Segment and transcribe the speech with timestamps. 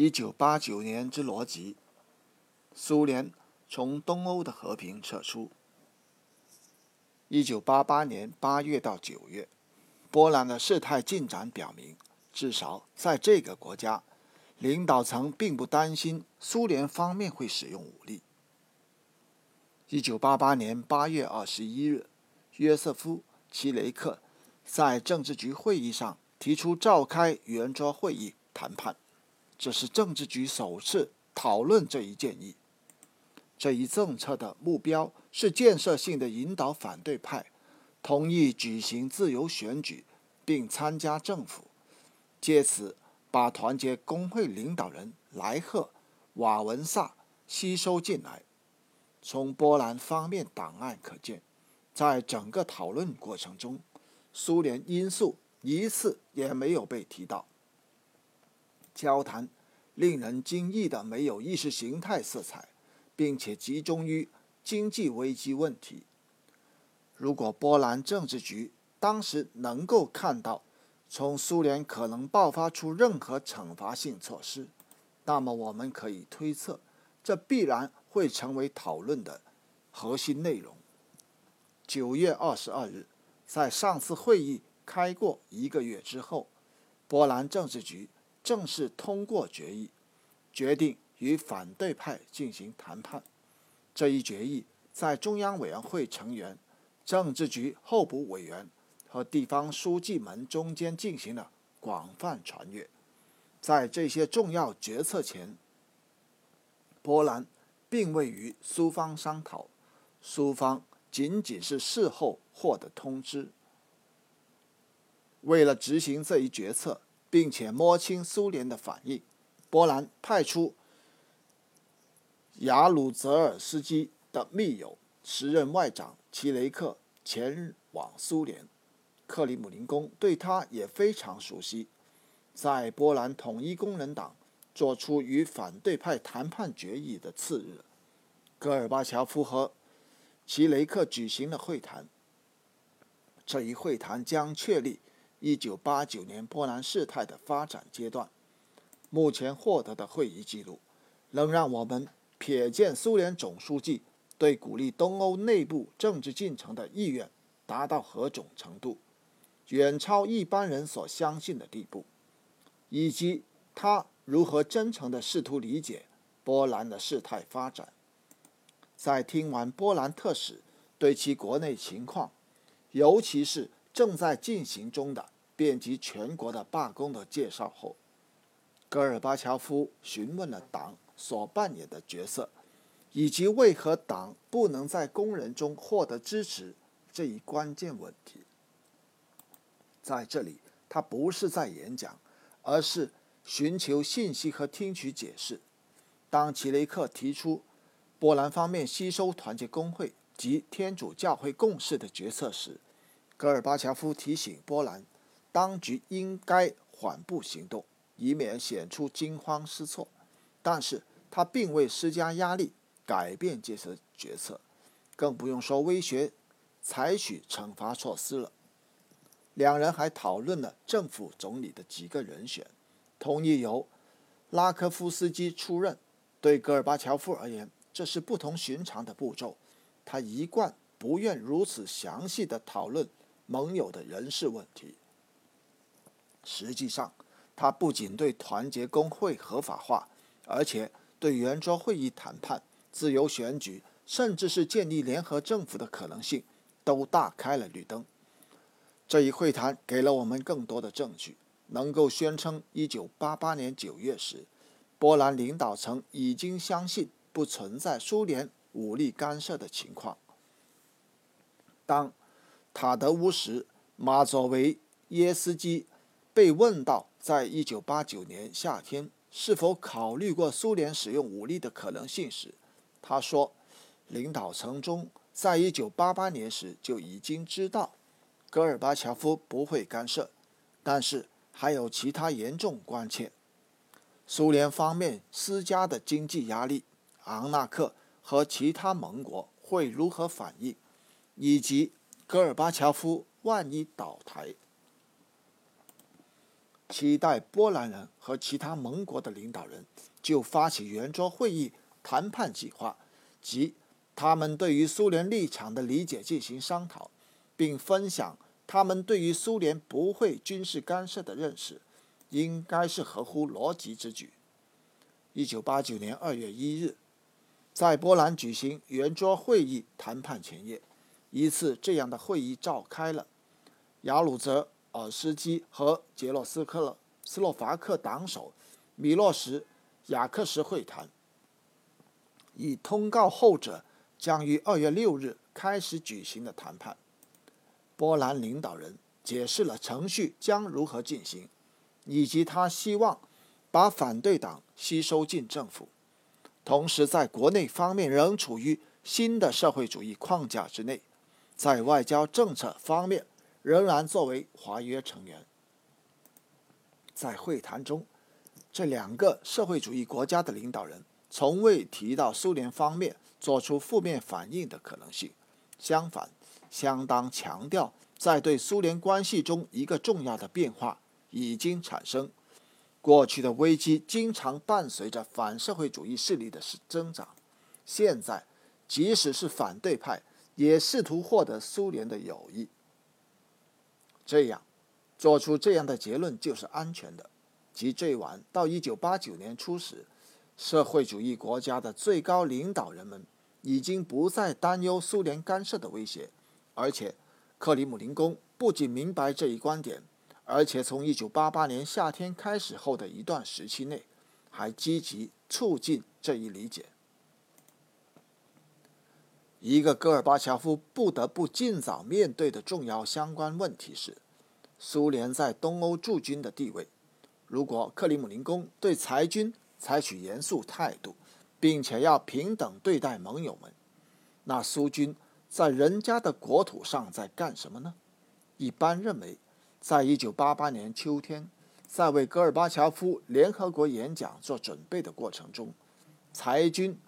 [0.00, 1.76] 一九八九年之逻辑：
[2.74, 3.30] 苏联
[3.68, 5.50] 从东欧的和平撤出。
[7.28, 9.46] 一九八八年八月到九月，
[10.10, 11.98] 波兰的事态进展表明，
[12.32, 14.02] 至少在这个国家，
[14.56, 18.22] 领导层并不担心苏联方面会使用武力。
[19.90, 22.06] 一九八八年八月二十一日，
[22.56, 23.16] 约瑟夫·
[23.50, 24.18] 齐雷克
[24.64, 28.96] 在政治局会议上提出召开圆桌会议谈判。
[29.60, 32.56] 这是政治局首次讨论这一建议。
[33.58, 37.44] 这一政策的目标是建设性的引导反对派
[38.02, 40.06] 同意举行自由选举，
[40.46, 41.64] 并参加政府，
[42.40, 42.96] 借此
[43.30, 45.80] 把团结工会领导人莱赫·
[46.40, 47.14] 瓦文萨
[47.46, 48.40] 吸收进来。
[49.20, 51.42] 从波兰方面档案可见，
[51.92, 53.78] 在整个讨论过程中，
[54.32, 57.44] 苏联因素一次也没有被提到。
[58.94, 59.48] 交谈
[59.94, 62.68] 令人惊异的没有意识形态色彩，
[63.14, 64.28] 并且集中于
[64.62, 66.04] 经济危机问题。
[67.14, 70.62] 如果波兰政治局当时能够看到
[71.08, 74.68] 从苏联可能爆发出任何惩罚性措施，
[75.24, 76.80] 那么我们可以推测，
[77.22, 79.40] 这必然会成为讨论的
[79.90, 80.74] 核心内容。
[81.86, 83.06] 九月二十二日，
[83.46, 86.48] 在上次会议开过一个月之后，
[87.08, 88.08] 波兰政治局。
[88.50, 89.88] 正式通过决议，
[90.52, 93.22] 决定与反对派进行谈判。
[93.94, 96.58] 这一决议在中央委员会成员、
[97.04, 98.68] 政治局候补委员
[99.08, 102.90] 和地方书记们中间进行了广泛传阅。
[103.60, 105.56] 在这些重要决策前，
[107.02, 107.46] 波兰
[107.88, 109.68] 并未与苏方商讨，
[110.20, 113.50] 苏方仅仅是事后获得通知。
[115.42, 117.00] 为了执行这一决策。
[117.30, 119.22] 并且摸清苏联的反应，
[119.70, 120.74] 波兰派出
[122.56, 128.68] 雅鲁泽尔斯基的密友、时任外长齐雷克前往苏联。
[129.26, 131.86] 克里姆林宫对他也非常熟悉。
[132.52, 134.34] 在波兰统一工人党
[134.74, 137.84] 做出与反对派谈判决议的次日，
[138.58, 139.72] 戈尔巴乔夫和
[140.44, 142.08] 齐雷克举行了会谈。
[143.46, 144.98] 这一会谈将确立。
[145.40, 148.28] 一九八九年波兰事态的发展阶段，
[149.08, 150.78] 目前获得的会议记录，
[151.30, 152.06] 能让我们
[152.38, 154.02] 瞥见苏联总书记
[154.36, 157.30] 对鼓励东欧内部政治进程的意愿
[157.64, 158.98] 达到何种程度，
[159.68, 162.04] 远超一般人所相信的地步，
[162.90, 163.42] 以及
[163.74, 166.04] 他如何真诚地试图理解
[166.44, 167.92] 波兰的事态发展。
[168.94, 170.60] 在听完波兰特使
[170.98, 172.30] 对其国内情况，
[172.92, 173.70] 尤其是。
[174.00, 177.94] 正在进行中的遍及全国的罢工的介绍后，
[178.88, 182.48] 戈尔巴乔夫询问了党所扮演的角色，
[183.12, 186.74] 以及为何党不能在工人中获得支持
[187.12, 188.40] 这一关键问题。
[190.00, 192.18] 在这里，他不是在演讲，
[192.62, 193.10] 而是
[193.44, 195.60] 寻求信息和听取解释。
[196.30, 197.60] 当齐雷克提出
[198.18, 202.80] 波兰方面吸收团结工会及天主教会共识的决策时，
[203.40, 205.02] 戈尔巴乔夫提醒波兰
[205.50, 207.82] 当局应该缓步行动，
[208.18, 210.06] 以免显出惊慌失措。
[210.60, 212.74] 但是他并未施加压力
[213.06, 214.60] 改变这次决策，
[215.16, 216.32] 更不用说威胁
[216.82, 218.52] 采取惩罚措施了。
[219.54, 222.66] 两人还讨论了政府总理的几个人选，
[223.18, 223.88] 同意由
[224.50, 225.96] 拉科夫斯基出任。
[226.42, 229.56] 对戈尔巴乔夫而言，这是不同寻常的步骤。
[230.04, 233.08] 他一贯不愿如此详细的讨论。
[233.50, 234.94] 盟友的人事问题。
[236.44, 237.12] 实际上，
[237.56, 240.06] 他不仅对团结工会合法化，
[240.46, 240.88] 而且
[241.18, 242.62] 对圆桌会议谈判、
[242.92, 246.44] 自由选举，甚至是建立联合政府的可能性，
[246.84, 248.04] 都大开了绿灯。
[249.08, 251.36] 这一会谈给了我们更多的证据，
[251.66, 254.44] 能够宣称1988年9月时，
[255.00, 260.16] 波兰领导层已经相信不存在苏联武力干涉的情况。
[261.84, 262.12] 当
[262.72, 263.60] 塔德乌什·
[263.96, 264.78] 马佐维
[265.08, 265.86] 耶斯基
[266.32, 272.54] 被问到，在一九八九年夏天是否考虑过苏联使用武力的可能性时，
[273.02, 273.52] 他说
[274.06, 277.92] ：“领导层中在一九八八年时就已经知道
[278.48, 280.30] 戈尔巴乔夫不会干涉，
[280.82, 283.32] 但是还有其他严重关切：
[284.26, 286.84] 苏联方面施加的经济压力，
[287.24, 290.76] 昂纳克和其他盟国会如何反应，
[291.34, 291.92] 以及。”
[292.30, 294.54] 戈尔巴乔夫万一倒台，
[296.88, 299.84] 期待波兰人和其他盟国的领导人
[300.22, 301.72] 就发起圆桌会议
[302.04, 302.96] 谈判计划，
[303.42, 303.74] 即
[304.14, 307.10] 他们对于苏联立场的理解进行商讨，
[307.56, 311.80] 并分享他们对于苏联不会军事干涉的认识，
[312.28, 314.30] 应该是合乎逻辑之举。
[315.32, 316.94] 一九八九年二月一日，
[317.72, 320.80] 在波兰举行圆桌会议谈判前夜，
[321.30, 323.26] 一次这样的会议召开了。
[324.02, 328.52] 雅鲁泽尔斯基和捷洛斯克斯洛伐克党首
[328.96, 329.64] 米洛什
[330.06, 331.08] 雅克什会谈，
[332.54, 333.84] 以通告后者
[334.18, 336.96] 将于二月六日开始举行的谈判。
[337.96, 341.48] 波兰领导人解释了程序将如何进行，
[342.04, 343.18] 以及他希望。
[343.72, 345.86] 把反对党吸收进政府，
[346.64, 351.00] 同时在国内方面仍处于新的社会主义框架之内，
[351.60, 353.26] 在外交政策方面
[353.60, 355.44] 仍然作为华约成员。
[357.12, 358.06] 在会谈中，
[358.72, 365.32] 这两个社会主义国家的领导人从未提到苏联方面做出负面反应的可能性，
[365.78, 366.30] 相反，
[366.70, 370.98] 相当强调在对苏联关系中一个重要的变化
[371.28, 372.30] 已经产生。
[373.02, 376.58] 过去的危机经常伴随着反社会主义势力的
[376.88, 377.28] 增长，
[377.84, 378.46] 现在
[378.88, 380.22] 即使是反对派
[380.54, 382.68] 也试图获得苏联的友谊。
[384.24, 384.62] 这样，
[385.18, 387.28] 做出这样的结论就是安全的，
[387.72, 390.06] 即最晚到一九八九年初时，
[390.56, 393.24] 社会主义国家的最高领导人们
[393.62, 396.30] 已经不再担忧苏联干涉的威胁，
[396.74, 397.14] 而且
[397.58, 400.02] 克里姆林宫不仅明白这一观点。
[400.44, 404.02] 而且从1988年夏天开始后的一段时期内，
[404.50, 406.86] 还积极促进这一理解。
[409.60, 414.16] 一个戈尔巴乔夫不得不尽早面对的重要相关问题是，
[414.78, 416.88] 苏联在东欧驻军的地位。
[417.46, 421.14] 如果克里姆林宫对裁军采取严肃态度，
[421.60, 423.70] 并且要平等对待盟友们，
[424.44, 425.14] 那苏军
[425.48, 427.94] 在人家的国土上在干什么呢？
[428.56, 429.38] 一般认为。
[429.82, 431.48] 在一九八八年秋天，
[431.88, 435.72] 在为戈尔巴乔夫联合国演讲做准备的过程中，
[436.34, 436.98] 裁军、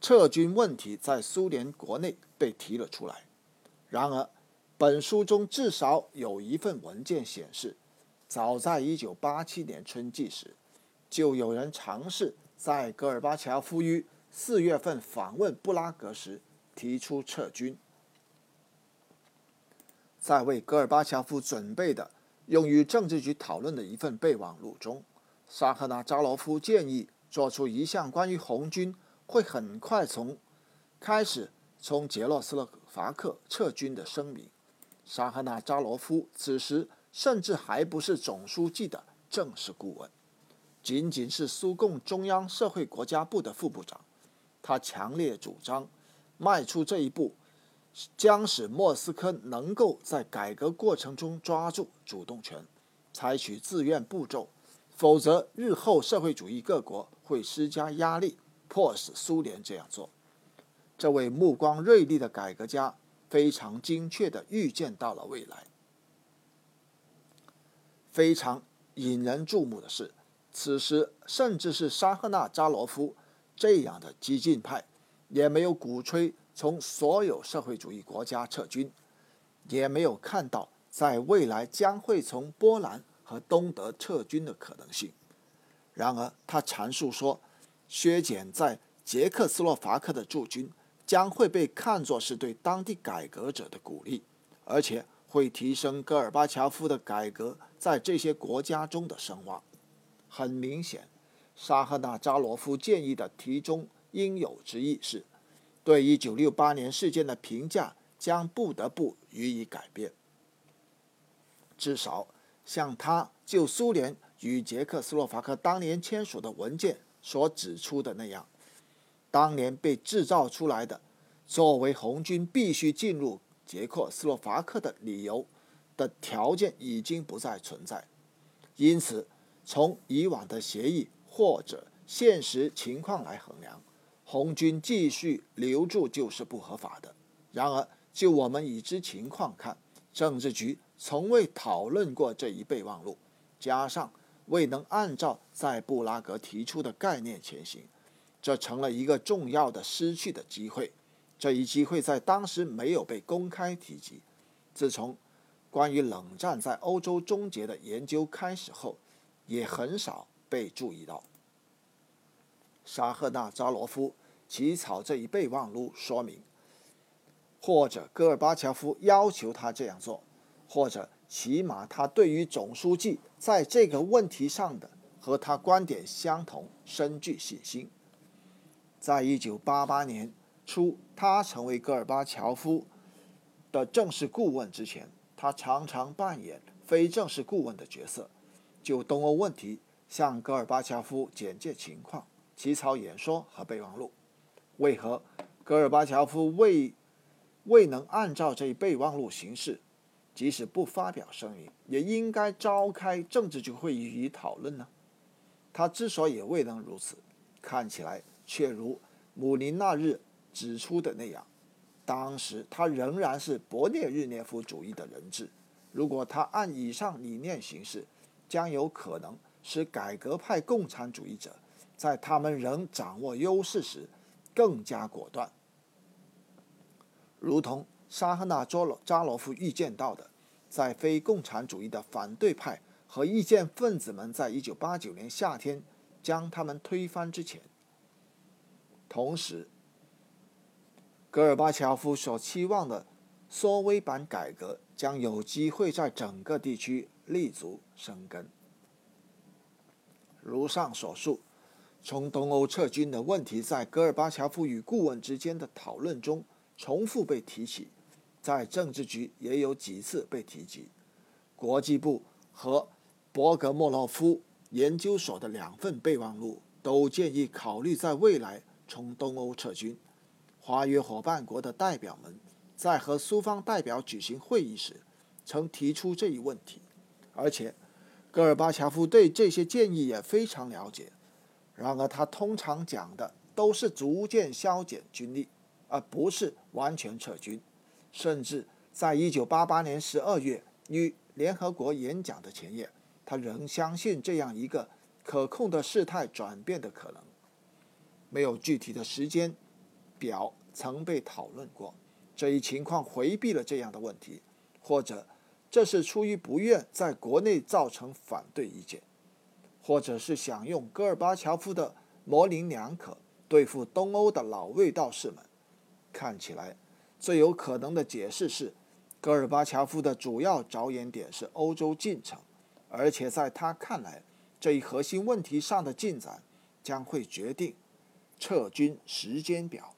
[0.00, 3.24] 撤军问题在苏联国内被提了出来。
[3.88, 4.28] 然而，
[4.76, 7.76] 本书中至少有一份文件显示，
[8.28, 10.54] 早在一九八七年春季时，
[11.08, 16.40] 就有人尝试在戈尔巴乔夫于四月份访问布拉格时
[16.74, 17.76] 提出撤军。
[20.18, 22.10] 在为戈尔巴乔夫准备的
[22.46, 25.02] 用于政治局讨论的一份备忘录中，
[25.48, 28.94] 沙赫纳扎罗夫建议做出一项关于红军
[29.26, 30.36] 会很快从
[30.98, 31.50] 开始
[31.80, 34.48] 从捷洛斯洛伐克撤军的声明。
[35.04, 40.10] 沙赫纳扎罗夫此时甚至还不是总书记的正式顾问，
[40.82, 44.00] 仅仅是苏共中央社会国家部的副部长。
[44.62, 45.88] 他强烈主张
[46.38, 47.34] 迈出这一步。
[48.14, 52.62] 将使莫斯科能够在改革过程中抓住主动权，
[53.10, 54.50] 采取自愿步骤，
[54.94, 58.36] 否则日后社会主义各国会施加压力，
[58.68, 60.08] 迫使苏联这样做。
[60.98, 62.94] 这位目光锐利的改革家
[63.28, 65.64] 非常精确地预见到了未来。
[68.12, 68.62] 非常
[68.94, 70.12] 引人注目的是，
[70.52, 73.14] 此时甚至是沙赫纳扎罗夫
[73.54, 74.84] 这样的激进派，
[75.28, 76.34] 也没有鼓吹。
[76.54, 78.90] 从所有社会主义国家撤军，
[79.68, 85.12] 也没有看到在未来将会从波兰和东德撤军的可能性。
[85.92, 87.38] 然而，他阐述说，
[87.88, 90.70] 削减在捷克斯洛伐克的驻军
[91.06, 94.22] 将会被看作是对当地改革者的鼓励，
[94.64, 99.62] 而且会提升戈尔巴乔夫的改革在这些国家中的声望。
[100.28, 101.08] 很明显，
[101.54, 105.24] 沙赫纳扎罗夫建议的题中应有之意是。
[105.84, 110.12] 对一九六八年事件的评价将不得不予以改变。
[111.78, 112.26] 至少
[112.64, 118.46] 像他就苏联与捷克斯洛伐克当年签署的文件所指出的那样，
[119.30, 121.00] 当年被制造出来的
[121.46, 125.46] 作为红军必须进入捷克斯洛伐克的理由
[125.96, 128.06] 的条件已经不再存在。
[128.76, 129.26] 因此，
[129.64, 133.80] 从以往的协议或者现实情况来衡量。
[134.28, 137.14] 红军继续留住就是不合法的。
[137.52, 139.76] 然而，就我们已知情况看，
[140.12, 143.16] 政治局从未讨论过这一备忘录，
[143.60, 144.12] 加上
[144.46, 147.88] 未能按照在布拉格提出的概念前行，
[148.40, 150.92] 这成了一个重要的失去的机会。
[151.38, 154.22] 这一机会在当时没有被公开提及。
[154.72, 155.16] 自从
[155.70, 158.96] 关于冷战在欧洲终结的研究开始后，
[159.46, 161.22] 也很少被注意到。
[162.84, 164.14] 沙赫纳扎罗夫
[164.46, 166.40] 起草这一备忘录，说明，
[167.60, 170.22] 或者戈尔巴乔夫要求他这样做，
[170.68, 174.90] 或者起码他对于总书记在这个问题上的
[175.20, 177.90] 和他观点相同深具信心。
[179.00, 180.32] 在一九八八年
[180.64, 182.86] 初，他成为戈尔巴乔夫
[183.70, 188.30] 的正式顾问之前，他常常扮演非正式顾问的角色，
[188.82, 192.26] 就东欧问题向戈尔巴乔夫简介情况。
[192.56, 194.10] 起草演说和备忘录，
[194.78, 195.22] 为何
[195.62, 196.94] 戈尔巴乔夫未
[197.64, 199.80] 未能按照这一备忘录行事？
[200.36, 204.86] 即使不发表声明，也应该召开政治局会议予以讨论呢？
[205.72, 207.16] 他之所以未能如此，
[207.62, 209.00] 看起来却如
[209.32, 210.20] 姆林那日
[210.52, 211.46] 指出的那样，
[212.04, 215.48] 当时他仍然是勃列日涅夫主义的人质。
[215.90, 218.06] 如果他按以上理念行事，
[218.46, 221.56] 将有可能使改革派共产主义者。
[221.96, 224.06] 在他们仍掌握优势时，
[224.54, 225.50] 更加果断。
[227.40, 230.30] 如同沙赫纳卓罗扎罗夫预见到的，
[230.68, 235.82] 在非共产主义的反对派和意见分子们在一九八九年夏天
[236.22, 237.60] 将他们推翻之前，
[239.08, 239.68] 同时，
[241.30, 243.06] 戈尔巴乔夫所期望的
[243.48, 248.48] 缩微版改革将有机会在整个地区立足生根。
[250.40, 251.40] 如上所述。
[252.02, 256.44] 从东欧撤军的问题在戈尔巴乔夫与顾问之间的讨论中
[256.76, 257.88] 重复被提起，
[258.42, 260.88] 在政治局也有几次被提及。
[261.54, 262.88] 国际部和
[263.32, 269.98] 博格莫洛夫研究所的两份备忘录都建议考虑在未来从东欧撤军。
[270.58, 272.38] 华约伙伴国的代表们
[272.76, 275.00] 在和苏方代表举行会议时
[275.44, 276.82] 曾提出这一问题，
[277.32, 277.74] 而且
[278.30, 281.12] 戈尔巴乔夫对这些建议也非常了解。
[281.74, 285.48] 然而，他通常讲的都是逐渐削减军力，
[285.88, 287.60] 而不是完全撤军。
[288.12, 292.88] 甚至在一九八八年十二月与联合国演讲的前夜，
[293.24, 294.88] 他仍相信这样一个
[295.22, 297.22] 可控的事态转变的可能。
[298.30, 299.54] 没有具体的时间
[300.18, 301.94] 表曾被讨论过。
[302.34, 304.42] 这一情况回避了这样的问题，
[304.80, 305.26] 或者
[305.70, 309.02] 这是出于不愿在国内造成反对意见。
[309.82, 313.16] 或者是想用戈尔巴乔夫的模棱两可
[313.46, 315.38] 对付东欧的老卫道士们，
[316.16, 316.74] 看起来
[317.20, 318.72] 最有可能的解释是，
[319.20, 322.38] 戈尔巴乔夫的主要着眼点是欧洲进程，
[322.88, 324.22] 而且在他看来，
[324.58, 326.42] 这一核心问题上的进展
[326.82, 327.74] 将会决定
[328.38, 329.95] 撤军时间表。